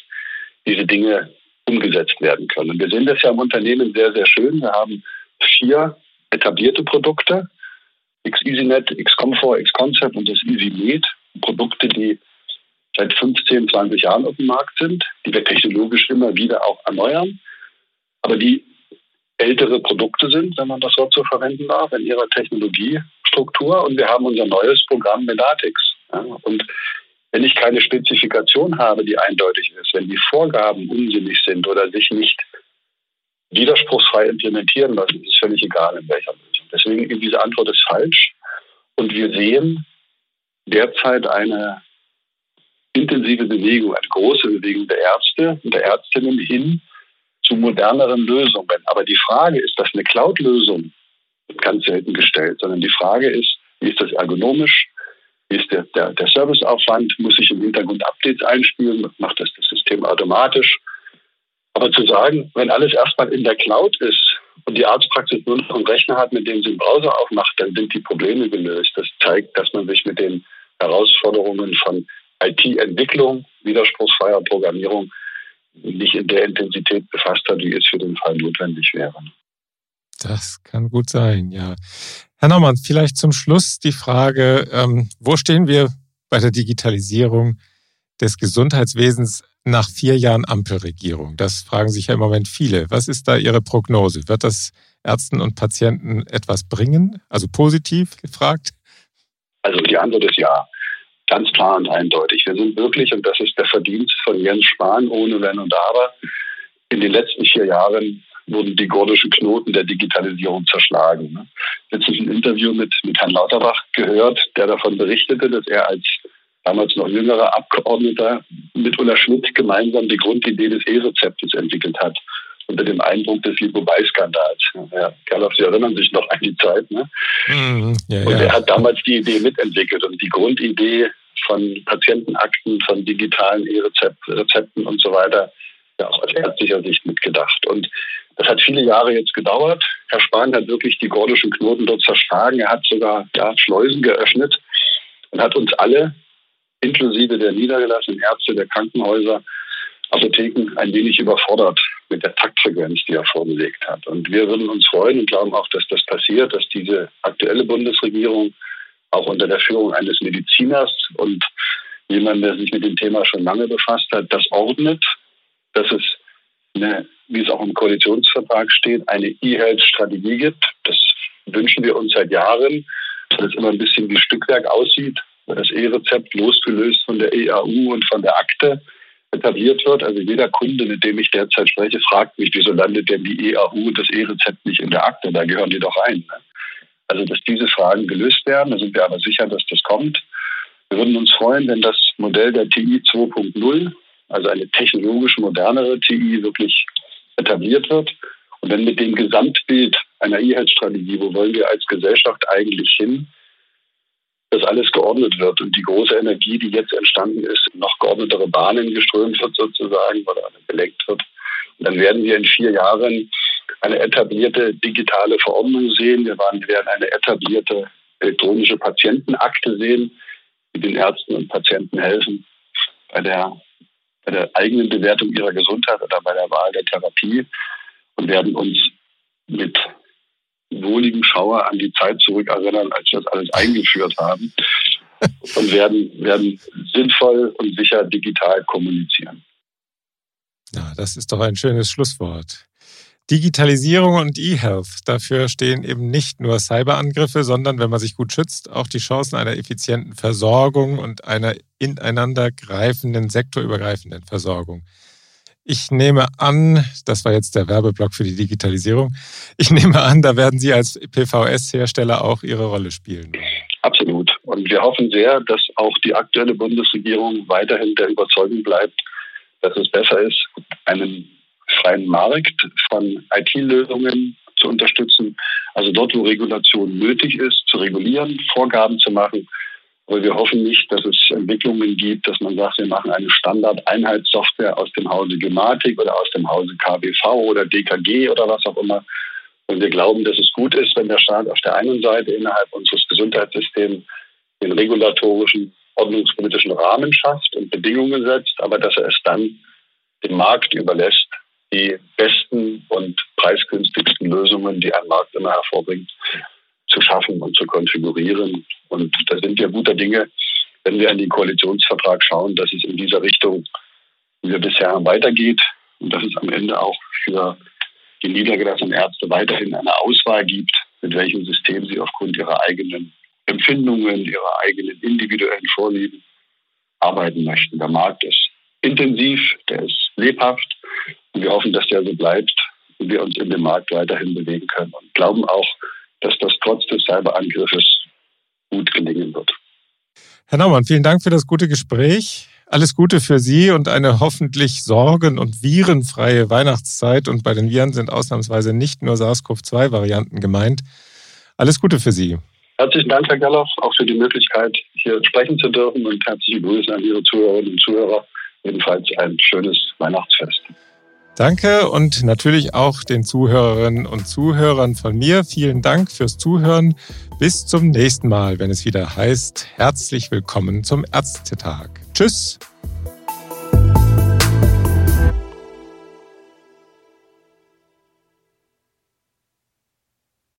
diese 0.66 0.86
Dinge 0.86 1.32
umgesetzt 1.68 2.20
werden 2.22 2.48
können. 2.48 2.72
Und 2.72 2.80
wir 2.80 2.90
sehen 2.90 3.06
das 3.06 3.22
ja 3.22 3.32
im 3.32 3.40
Unternehmen 3.40 3.94
sehr, 3.94 4.14
sehr 4.14 4.26
schön. 4.26 4.62
Wir 4.62 4.72
haben 4.72 5.04
vier 5.42 5.98
etablierte 6.32 6.84
Produkte, 6.84 7.48
X-EasyNet, 8.24 8.92
X-Comfort, 8.92 9.60
X-Concept 9.60 10.16
und 10.16 10.28
das 10.28 10.40
EasyMed, 10.46 11.06
Produkte, 11.42 11.88
die 11.88 12.20
seit 12.96 13.14
15, 13.14 13.70
20 13.70 14.02
Jahren 14.02 14.26
auf 14.26 14.36
dem 14.38 14.48
Markt 14.48 14.78
sind, 14.80 15.04
die 15.26 15.34
wir 15.34 15.44
technologisch 15.44 16.10
immer 16.10 16.36
wieder 16.36 16.64
auch 16.66 16.80
erneuern, 16.86 17.40
aber 18.22 18.38
die 18.38 18.64
ältere 19.38 19.80
Produkte 19.80 20.30
sind, 20.30 20.58
wenn 20.58 20.68
man 20.68 20.80
das 20.80 20.98
Wort 20.98 21.14
so 21.14 21.24
verwenden 21.26 21.68
darf, 21.68 21.92
in 21.94 22.06
ihrer 22.06 22.28
Technologiestruktur. 23.38 23.84
Und 23.86 23.98
wir 23.98 24.08
haben 24.08 24.26
unser 24.26 24.46
neues 24.46 24.84
Programm 24.88 25.26
Medatix. 25.26 25.82
Ja, 26.12 26.20
und 26.20 26.64
wenn 27.32 27.44
ich 27.44 27.56
keine 27.56 27.82
Spezifikation 27.82 28.78
habe, 28.78 29.04
die 29.04 29.18
eindeutig 29.18 29.72
ist, 29.80 29.94
wenn 29.94 30.10
die 30.10 30.20
Vorgaben 30.30 30.90
unsinnig 30.90 31.42
sind 31.46 31.68
oder 31.68 31.90
sich 31.90 32.10
nicht 32.12 32.40
widerspruchsfrei 33.52 34.26
implementieren 34.28 34.94
lassen, 34.94 35.22
ist 35.24 35.30
es 35.30 35.38
völlig 35.40 35.62
egal, 35.64 35.98
in 35.98 36.08
welcher 36.10 36.32
Lösung. 36.34 36.68
Deswegen, 36.72 37.20
diese 37.20 37.42
Antwort 37.42 37.70
ist 37.70 37.84
falsch. 37.88 38.34
Und 38.96 39.14
wir 39.14 39.32
sehen 39.32 39.86
derzeit 40.66 41.28
eine 41.28 41.82
intensive 42.94 43.46
Bewegung, 43.46 43.94
eine 43.94 44.08
große 44.10 44.48
Bewegung 44.48 44.88
der 44.88 45.00
Ärzte 45.00 45.60
und 45.64 45.74
der 45.74 45.84
Ärztinnen 45.84 46.40
hin 46.40 46.82
zu 47.44 47.56
moderneren 47.56 48.26
Lösungen. 48.26 48.82
Aber 48.86 49.04
die 49.06 49.18
Frage, 49.28 49.60
ist 49.60 49.76
das 49.78 49.90
eine 49.94 50.04
Cloud-Lösung? 50.04 50.92
Ganz 51.62 51.86
selten 51.86 52.14
gestellt, 52.14 52.60
sondern 52.62 52.82
die 52.82 52.90
Frage 52.90 53.30
ist, 53.30 53.58
wie 53.80 53.90
ist 53.90 54.02
das 54.02 54.12
ergonomisch? 54.14 54.88
Wie 55.50 55.58
ist 55.58 55.72
der, 55.72 55.84
der, 55.96 56.14
der 56.14 56.28
Serviceaufwand? 56.28 57.14
Muss 57.20 57.40
ich 57.40 57.50
im 57.52 57.62
Hintergrund 57.62 58.06
Updates 58.06 58.46
einspielen? 58.46 59.10
Macht 59.18 59.40
das 59.40 59.50
das 59.56 59.66
System 59.66 60.04
automatisch? 60.04 60.78
Aber 61.74 61.92
zu 61.92 62.06
sagen, 62.06 62.52
wenn 62.56 62.72
alles 62.72 62.94
erstmal 62.94 63.32
in 63.32 63.44
der 63.44 63.56
Cloud 63.56 63.96
ist 64.02 64.40
und 64.66 64.78
die 64.78 64.86
Arztpraxis 64.86 65.46
nur 65.46 65.58
noch 65.58 65.76
einen 65.76 65.86
Rechner 65.86 66.18
hat, 66.18 66.34
mit 66.34 66.48
dem 66.48 66.64
sie 66.64 66.72
den 66.72 66.78
Browser 66.78 67.18
aufmacht, 67.20 67.54
dann 67.58 67.74
sind 67.74 67.94
die 67.94 68.00
Probleme 68.00 68.50
gelöst. 68.50 68.92
Das 68.96 69.08
zeigt, 69.22 69.58
dass 69.58 69.72
man 69.74 69.88
sich 69.88 70.04
mit 70.04 70.20
den 70.20 70.44
Herausforderungen 70.80 71.74
von 71.76 72.06
IT-Entwicklung, 72.44 73.46
widerspruchsfreier 73.64 74.42
Programmierung 74.42 75.12
nicht 75.74 76.16
in 76.16 76.28
der 76.28 76.46
Intensität 76.46 77.10
befasst 77.12 77.48
hat, 77.48 77.60
wie 77.60 77.74
es 77.74 77.86
für 77.88 77.98
den 77.98 78.18
Fall 78.18 78.36
notwendig 78.36 78.92
wäre. 78.94 79.14
Das 80.22 80.64
kann 80.64 80.90
gut 80.90 81.10
sein, 81.10 81.52
ja. 81.52 81.76
Herr 82.38 82.50
Naumann, 82.50 82.78
vielleicht 82.78 83.18
zum 83.18 83.32
Schluss 83.32 83.80
die 83.80 83.92
Frage, 83.92 84.68
ähm, 84.72 85.10
wo 85.20 85.38
stehen 85.38 85.68
wir 85.68 85.90
bei 86.30 86.40
der 86.40 86.52
Digitalisierung 86.52 87.58
des 88.20 88.38
Gesundheitswesens 88.38 89.44
nach 89.64 89.90
vier 89.90 90.18
Jahren 90.18 90.48
Ampelregierung? 90.48 91.36
Das 91.38 91.62
fragen 91.62 91.90
sich 91.90 92.08
ja 92.08 92.14
im 92.14 92.20
Moment 92.20 92.48
viele. 92.48 92.90
Was 92.90 93.08
ist 93.08 93.28
da 93.28 93.38
Ihre 93.38 93.62
Prognose? 93.62 94.28
Wird 94.28 94.44
das 94.44 94.72
Ärzten 95.04 95.42
und 95.42 95.56
Patienten 95.56 96.26
etwas 96.28 96.64
bringen? 96.64 97.22
Also 97.30 97.48
positiv 97.52 98.18
gefragt? 98.18 98.72
Also 99.62 99.80
die 99.82 99.98
Antwort 99.98 100.24
ist 100.24 100.38
ja. 100.38 100.68
Ganz 101.30 101.52
klar 101.52 101.76
und 101.76 101.90
eindeutig. 101.90 102.44
Wir 102.46 102.56
sind 102.56 102.78
wirklich, 102.78 103.12
und 103.12 103.26
das 103.26 103.38
ist 103.40 103.58
der 103.58 103.66
Verdienst 103.66 104.16
von 104.24 104.40
Jens 104.40 104.64
Spahn, 104.64 105.10
ohne 105.10 105.42
Wenn 105.42 105.60
und 105.60 105.74
Aber, 105.90 106.14
in 106.90 107.02
den 107.02 107.12
letzten 107.12 107.44
vier 107.44 107.66
Jahren 107.66 108.24
wurden 108.48 108.76
die 108.76 108.88
gordischen 108.88 109.30
Knoten 109.30 109.74
der 109.74 109.84
Digitalisierung 109.84 110.66
zerschlagen. 110.68 111.34
Ne? 111.34 111.48
Jetzt 111.92 112.10
ist 112.10 112.20
ein 112.20 112.32
Interview 112.32 112.74
mit, 112.74 112.94
mit 113.04 113.20
Herrn 113.20 113.32
Lauterbach 113.32 113.84
gehört, 113.94 114.40
der 114.56 114.68
davon 114.68 114.98
berichtete, 114.98 115.50
dass 115.50 115.68
er 115.68 115.88
als 115.90 116.06
damals 116.64 116.96
noch 116.96 117.08
jüngerer 117.08 117.56
Abgeordneter 117.58 118.44
mit 118.74 118.98
Ulla 119.00 119.16
Schmidt 119.16 119.54
gemeinsam 119.56 120.10
die 120.10 120.18
Grundidee 120.18 120.70
des 120.70 120.86
E-Rezeptes 120.86 121.54
entwickelt 121.54 121.98
hat 122.00 122.18
unter 122.68 122.84
dem 122.84 123.00
Eindruck 123.02 123.42
des 123.44 123.60
Lipobai-Skandals. 123.60 124.62
Ja, 124.92 125.14
Gerloff, 125.26 125.54
Sie 125.56 125.64
erinnern 125.64 125.96
sich 125.96 126.12
noch 126.12 126.30
an 126.30 126.40
die 126.42 126.56
Zeit. 126.58 126.90
Ne? 126.92 127.10
Mhm, 127.48 127.98
ja, 128.10 128.24
und 128.26 128.34
er 128.34 128.52
hat 128.52 128.70
damals 128.70 129.02
die 129.04 129.18
Idee 129.18 129.40
mitentwickelt 129.40 130.04
und 130.04 130.22
die 130.22 130.30
Grundidee 130.30 131.08
von 131.46 131.82
Patientenakten, 131.86 132.82
von 132.82 133.06
digitalen 133.06 133.66
E-Rezepten 133.68 134.86
und 134.86 135.02
so 135.02 135.12
weiter, 135.12 135.52
ja 136.00 136.10
auch 136.10 136.22
aus 136.22 136.34
ärztlicher 136.34 136.82
Sicht 136.82 137.06
mitgedacht. 137.06 137.66
Und 137.68 137.90
das 138.38 138.48
hat 138.48 138.62
viele 138.62 138.84
Jahre 138.84 139.14
jetzt 139.14 139.34
gedauert. 139.34 139.84
Herr 140.10 140.20
Spahn 140.20 140.56
hat 140.56 140.68
wirklich 140.68 140.98
die 141.00 141.10
gordischen 141.10 141.52
Knoten 141.52 141.86
dort 141.86 142.02
zerschlagen. 142.02 142.60
Er 142.60 142.70
hat 142.70 142.86
sogar 142.86 143.28
ja, 143.36 143.54
Schleusen 143.58 144.02
geöffnet 144.02 144.58
und 145.32 145.42
hat 145.42 145.56
uns 145.56 145.74
alle, 145.74 146.14
inklusive 146.82 147.38
der 147.38 147.52
niedergelassenen 147.52 148.22
Ärzte 148.22 148.56
der 148.56 148.68
Krankenhäuser, 148.68 149.44
Apotheken 150.12 150.78
ein 150.78 150.94
wenig 150.94 151.20
überfordert 151.20 151.80
mit 152.10 152.24
der 152.24 152.34
Taktfrequenz, 152.36 153.04
die 153.08 153.14
er 153.14 153.26
vorgelegt 153.26 153.86
hat. 153.88 154.06
Und 154.08 154.30
wir 154.32 154.48
würden 154.48 154.70
uns 154.70 154.88
freuen 154.88 155.20
und 155.20 155.30
glauben 155.30 155.54
auch, 155.54 155.68
dass 155.70 155.86
das 155.90 156.06
passiert, 156.06 156.54
dass 156.54 156.68
diese 156.70 157.10
aktuelle 157.24 157.66
Bundesregierung 157.66 158.54
auch 159.12 159.26
unter 159.26 159.48
der 159.48 159.60
Führung 159.60 159.94
eines 159.94 160.20
Mediziners 160.22 160.92
und 161.18 161.44
jemand, 162.10 162.44
der 162.44 162.58
sich 162.58 162.72
mit 162.72 162.86
dem 162.86 162.96
Thema 162.96 163.26
schon 163.26 163.44
lange 163.44 163.68
befasst 163.68 164.08
hat, 164.12 164.26
das 164.30 164.46
ordnet, 164.52 165.04
dass 165.74 165.92
es, 165.92 166.04
eine, 166.84 167.08
wie 167.28 167.42
es 167.42 167.50
auch 167.50 167.62
im 167.62 167.74
Koalitionsvertrag 167.74 168.72
steht, 168.72 169.08
eine 169.08 169.28
E-Health-Strategie 169.28 170.38
gibt. 170.38 170.64
Das 170.84 170.98
wünschen 171.48 171.84
wir 171.84 171.96
uns 171.96 172.14
seit 172.14 172.32
Jahren, 172.32 172.86
dass 173.30 173.48
es 173.48 173.56
immer 173.56 173.70
ein 173.70 173.78
bisschen 173.78 174.10
wie 174.10 174.18
Stückwerk 174.18 174.66
aussieht, 174.66 175.20
weil 175.46 175.58
das 175.58 175.70
E-Rezept 175.72 176.34
losgelöst 176.34 177.04
von 177.06 177.20
der 177.20 177.34
EAU 177.34 177.94
und 177.94 178.06
von 178.10 178.22
der 178.22 178.38
Akte 178.38 178.82
etabliert 179.32 179.86
wird. 179.86 180.04
Also 180.04 180.22
jeder 180.22 180.50
Kunde, 180.50 180.86
mit 180.86 181.04
dem 181.04 181.20
ich 181.20 181.30
derzeit 181.32 181.70
spreche, 181.70 182.00
fragt 182.10 182.38
mich, 182.40 182.52
wieso 182.54 182.72
landet 182.72 183.10
denn 183.10 183.24
die 183.24 183.52
EAU 183.52 183.88
und 183.88 183.98
das 183.98 184.10
E-Rezept 184.10 184.66
nicht 184.66 184.80
in 184.80 184.90
der 184.90 185.06
Akte? 185.06 185.32
Da 185.32 185.44
gehören 185.46 185.70
die 185.70 185.80
doch 185.80 185.96
rein. 186.06 186.24
Ne? 186.28 186.38
Also, 187.10 187.26
dass 187.26 187.40
diese 187.48 187.68
Fragen 187.68 188.06
gelöst 188.06 188.46
werden, 188.46 188.72
da 188.72 188.78
sind 188.78 188.94
wir 188.94 189.06
aber 189.06 189.20
sicher, 189.20 189.48
dass 189.48 189.66
das 189.70 189.82
kommt. 189.84 190.22
Wir 190.90 191.00
würden 191.00 191.16
uns 191.16 191.32
freuen, 191.34 191.68
wenn 191.68 191.82
das 191.82 191.98
Modell 192.18 192.52
der 192.52 192.68
TI 192.70 193.02
2.0, 193.14 193.92
also 194.30 194.50
eine 194.50 194.68
technologisch 194.70 195.38
modernere 195.38 196.00
TI, 196.00 196.42
wirklich 196.44 196.86
etabliert 197.38 197.90
wird. 197.90 198.12
Und 198.62 198.72
wenn 198.72 198.84
mit 198.84 199.00
dem 199.00 199.16
Gesamtbild 199.16 199.96
einer 200.20 200.40
E-Health-Strategie, 200.40 201.20
wo 201.20 201.34
wollen 201.34 201.54
wir 201.54 201.70
als 201.70 201.86
Gesellschaft 201.86 202.44
eigentlich 202.50 202.92
hin, 202.98 203.28
dass 204.50 204.64
alles 204.64 204.92
geordnet 204.92 205.38
wird 205.40 205.60
und 205.62 205.76
die 205.76 205.82
große 205.82 206.16
Energie, 206.16 206.58
die 206.58 206.70
jetzt 206.70 206.94
entstanden 206.94 207.44
ist, 207.44 207.70
noch 207.74 207.98
geordnetere 208.00 208.48
Bahnen 208.48 208.94
geströmt 208.94 209.40
wird 209.42 209.56
sozusagen 209.56 210.24
oder 210.24 210.50
gelenkt 210.68 211.06
wird. 211.08 211.22
Und 211.78 211.88
dann 211.88 212.00
werden 212.00 212.24
wir 212.24 212.38
in 212.38 212.46
vier 212.46 212.72
Jahren 212.72 213.30
eine 213.82 214.00
etablierte 214.00 214.74
digitale 214.74 215.38
Verordnung 215.40 215.92
sehen. 215.92 216.26
Wir 216.26 216.38
werden 216.38 216.88
eine 216.88 217.12
etablierte 217.12 217.90
elektronische 218.20 218.78
Patientenakte 218.78 219.78
sehen, 219.78 220.12
die 220.76 220.80
den 220.80 220.96
Ärzten 220.96 221.36
und 221.36 221.50
Patienten 221.50 222.00
helfen 222.00 222.46
bei 223.10 223.22
der, 223.22 223.56
bei 224.28 224.34
der 224.34 224.50
eigenen 224.56 224.90
Bewertung 224.90 225.30
ihrer 225.30 225.54
Gesundheit 225.54 226.02
oder 226.02 226.20
bei 226.22 226.34
der 226.34 226.50
Wahl 226.50 226.70
der 226.74 226.84
Therapie 226.84 227.46
und 228.18 228.28
werden 228.28 228.56
uns 228.56 228.78
mit 229.48 229.78
wohligen 230.70 231.24
Schauer 231.24 231.66
an 231.66 231.80
die 231.80 231.92
Zeit 231.94 232.20
zurückerinnern, 232.22 232.92
als 232.92 233.10
wir 233.10 233.22
das 233.22 233.32
alles 233.32 233.50
eingeführt 233.54 234.14
haben 234.20 234.54
und 235.56 235.72
werden, 235.72 236.12
werden 236.22 236.60
sinnvoll 236.94 237.56
und 237.58 237.78
sicher 237.78 238.04
digital 238.04 238.66
kommunizieren. 238.66 239.46
Ja, 240.74 240.94
das 240.98 241.16
ist 241.16 241.32
doch 241.32 241.40
ein 241.40 241.56
schönes 241.56 241.90
Schlusswort. 241.90 242.66
Digitalisierung 243.30 244.16
und 244.16 244.40
E-Health, 244.40 245.00
dafür 245.06 245.50
stehen 245.50 245.84
eben 245.84 246.10
nicht 246.10 246.40
nur 246.40 246.60
Cyberangriffe, 246.60 247.44
sondern, 247.44 247.78
wenn 247.78 247.90
man 247.90 248.00
sich 248.00 248.16
gut 248.16 248.32
schützt, 248.32 248.70
auch 248.72 248.88
die 248.88 249.00
Chancen 249.00 249.36
einer 249.36 249.58
effizienten 249.58 250.14
Versorgung 250.14 250.98
und 250.98 251.26
einer 251.26 251.54
ineinander 251.78 252.52
greifenden, 252.52 253.30
sektorübergreifenden 253.30 254.24
Versorgung. 254.24 254.84
Ich 255.66 255.92
nehme 255.92 256.28
an, 256.38 256.86
das 257.06 257.26
war 257.26 257.34
jetzt 257.34 257.56
der 257.56 257.68
Werbeblock 257.68 258.14
für 258.14 258.24
die 258.24 258.38
Digitalisierung, 258.38 259.14
ich 259.58 259.72
nehme 259.72 260.02
an, 260.02 260.22
da 260.22 260.38
werden 260.38 260.58
Sie 260.58 260.72
als 260.72 260.98
PVS-Hersteller 260.98 262.24
auch 262.24 262.44
Ihre 262.44 262.68
Rolle 262.68 262.92
spielen. 262.92 263.34
Absolut. 263.82 264.32
Und 264.44 264.70
wir 264.70 264.82
hoffen 264.82 265.10
sehr, 265.12 265.42
dass 265.42 265.62
auch 265.76 265.94
die 266.06 266.16
aktuelle 266.16 266.56
Bundesregierung 266.56 267.46
weiterhin 267.50 267.94
der 267.96 268.08
Überzeugung 268.08 268.64
bleibt, 268.64 268.98
dass 269.62 269.76
es 269.76 269.92
besser 269.92 270.22
ist, 270.22 270.48
einen 270.86 271.37
freien 271.82 272.08
Markt 272.08 272.62
von 272.90 273.26
IT-Lösungen 273.36 274.38
zu 274.60 274.70
unterstützen. 274.70 275.36
Also 275.74 275.92
dort, 275.92 276.16
wo 276.16 276.24
Regulation 276.24 276.98
nötig 276.98 277.36
ist, 277.36 277.64
zu 277.68 277.78
regulieren, 277.78 278.40
Vorgaben 278.54 278.98
zu 279.00 279.12
machen 279.12 279.48
aber 280.08 280.24
wir 280.24 280.34
hoffen 280.34 280.64
nicht, 280.64 280.90
dass 280.92 281.04
es 281.04 281.18
Entwicklungen 281.30 281.98
gibt, 281.98 282.28
dass 282.28 282.40
man 282.40 282.56
sagt, 282.56 282.78
wir 282.78 282.88
machen 282.88 283.12
eine 283.12 283.30
Standard-Einheitssoftware 283.30 284.78
aus 284.78 284.90
dem 284.94 285.10
Hause 285.10 285.38
Gematik 285.38 286.00
oder 286.00 286.18
aus 286.18 286.30
dem 286.32 286.50
Hause 286.50 286.76
KBV 286.78 287.26
oder 287.26 287.66
DKG 287.66 288.30
oder 288.30 288.48
was 288.48 288.66
auch 288.66 288.78
immer, 288.78 289.04
Und 289.68 289.82
wir 289.82 289.90
glauben, 289.90 290.24
dass 290.24 290.40
es 290.40 290.50
gut 290.54 290.74
ist, 290.76 290.96
wenn 290.96 291.10
der 291.10 291.18
Staat 291.18 291.50
auf 291.50 291.60
der 291.60 291.76
einen 291.76 292.02
Seite 292.02 292.32
innerhalb 292.32 292.72
unseres 292.72 293.06
Gesundheitssystems 293.10 294.06
den 294.64 294.72
regulatorischen, 294.72 295.76
ordnungspolitischen 295.96 296.72
Rahmen 296.72 297.12
schafft 297.12 297.54
und 297.58 297.70
Bedingungen 297.70 298.26
setzt, 298.26 298.56
aber 298.60 298.80
dass 298.80 298.96
er 298.96 299.08
es 299.08 299.20
dann 299.26 299.60
dem 300.24 300.38
Markt 300.38 300.74
überlässt, 300.74 301.27
die 301.74 301.98
besten 302.16 302.86
und 302.90 303.20
preisgünstigsten 303.36 304.30
Lösungen, 304.30 304.80
die 304.80 304.94
ein 304.94 305.08
Markt 305.08 305.36
immer 305.36 305.52
hervorbringt, 305.52 306.10
zu 306.90 307.02
schaffen 307.02 307.42
und 307.42 307.56
zu 307.56 307.66
konfigurieren. 307.66 308.66
Und 308.90 309.16
da 309.28 309.38
sind 309.40 309.60
wir 309.60 309.68
guter 309.68 309.94
Dinge, 309.94 310.30
wenn 310.84 311.00
wir 311.00 311.10
an 311.10 311.18
den 311.18 311.30
Koalitionsvertrag 311.30 312.24
schauen, 312.24 312.56
dass 312.56 312.72
es 312.72 312.84
in 312.86 312.96
dieser 312.96 313.22
Richtung, 313.22 313.64
wie 314.42 314.52
wir 314.52 314.60
bisher 314.60 315.04
weitergeht 315.04 315.62
und 316.00 316.14
dass 316.14 316.24
es 316.24 316.36
am 316.38 316.50
Ende 316.50 316.80
auch 316.80 316.98
für 317.24 317.58
die 318.24 318.30
niedergelassenen 318.30 318.94
Ärzte 318.94 319.30
weiterhin 319.30 319.76
eine 319.76 319.94
Auswahl 320.02 320.46
gibt, 320.46 320.72
mit 321.02 321.14
welchem 321.14 321.46
System 321.46 321.86
sie 321.86 322.00
aufgrund 322.00 322.38
ihrer 322.38 322.62
eigenen 322.64 323.14
Empfindungen, 323.46 324.26
ihrer 324.26 324.60
eigenen 324.64 325.00
individuellen 325.02 325.68
Vorlieben 325.76 326.24
arbeiten 327.00 327.44
möchten. 327.44 327.78
Der 327.78 327.90
Markt 327.90 328.24
ist 328.24 328.50
intensiv, 328.82 329.42
der 329.70 329.84
ist 329.84 330.12
lebhaft 330.16 330.78
und 331.38 331.44
wir 331.44 331.52
hoffen, 331.52 331.72
dass 331.72 331.86
der 331.88 332.04
so 332.04 332.14
bleibt 332.14 332.52
und 332.98 333.12
wir 333.12 333.22
uns 333.22 333.38
in 333.38 333.50
dem 333.50 333.62
Markt 333.62 333.92
weiterhin 333.92 334.34
bewegen 334.34 334.66
können 334.68 334.92
und 335.00 335.14
glauben 335.14 335.46
auch, 335.46 335.68
dass 336.22 336.34
das 336.40 336.52
trotz 336.64 336.86
des 336.88 337.04
Cyberangriffes 337.04 337.86
gut 338.72 338.92
gelingen 338.92 339.34
wird. 339.34 339.52
Herr 340.48 340.58
Naumann, 340.58 340.84
vielen 340.84 341.04
Dank 341.04 341.22
für 341.22 341.30
das 341.30 341.46
gute 341.46 341.68
Gespräch. 341.68 342.48
Alles 342.66 342.96
Gute 342.96 343.22
für 343.22 343.40
Sie 343.40 343.70
und 343.70 343.88
eine 343.88 344.20
hoffentlich 344.20 344.84
sorgen- 344.84 345.38
und 345.38 345.62
virenfreie 345.64 346.50
Weihnachtszeit. 346.50 347.28
Und 347.28 347.44
bei 347.44 347.54
den 347.54 347.70
Viren 347.70 347.94
sind 347.94 348.12
ausnahmsweise 348.12 348.74
nicht 348.74 349.04
nur 349.04 349.16
SARS-CoV-2-Varianten 349.16 350.40
gemeint. 350.40 350.82
Alles 351.56 351.80
Gute 351.80 352.00
für 352.00 352.12
Sie. 352.12 352.38
Herzlichen 352.78 353.10
Dank, 353.10 353.28
Herr 353.30 353.38
Gerloff, 353.38 353.70
auch 353.78 353.94
für 353.96 354.06
die 354.06 354.16
Möglichkeit, 354.16 354.76
hier 354.94 355.20
sprechen 355.24 355.58
zu 355.60 355.70
dürfen 355.70 356.06
und 356.06 356.22
herzliche 356.28 356.62
Grüße 356.62 356.94
an 356.94 357.04
Ihre 357.04 357.24
Zuhörerinnen 357.24 357.72
und 357.74 357.82
Zuhörer. 357.82 358.26
Jedenfalls 358.64 359.08
ein 359.18 359.38
schönes 359.40 359.78
Weihnachtsfest. 360.00 360.62
Danke 361.38 361.92
und 361.92 362.24
natürlich 362.24 362.74
auch 362.74 363.04
den 363.04 363.24
Zuhörerinnen 363.24 364.08
und 364.08 364.28
Zuhörern 364.28 364.96
von 364.96 365.16
mir. 365.16 365.46
Vielen 365.46 365.84
Dank 365.84 366.12
fürs 366.12 366.40
Zuhören. 366.40 366.96
Bis 367.38 367.68
zum 367.68 367.92
nächsten 367.92 368.28
Mal, 368.28 368.58
wenn 368.58 368.72
es 368.72 368.86
wieder 368.86 369.16
heißt, 369.16 369.68
herzlich 369.76 370.32
willkommen 370.32 370.84
zum 370.84 371.06
Ärztetag. 371.14 371.90
Tschüss. 372.16 372.58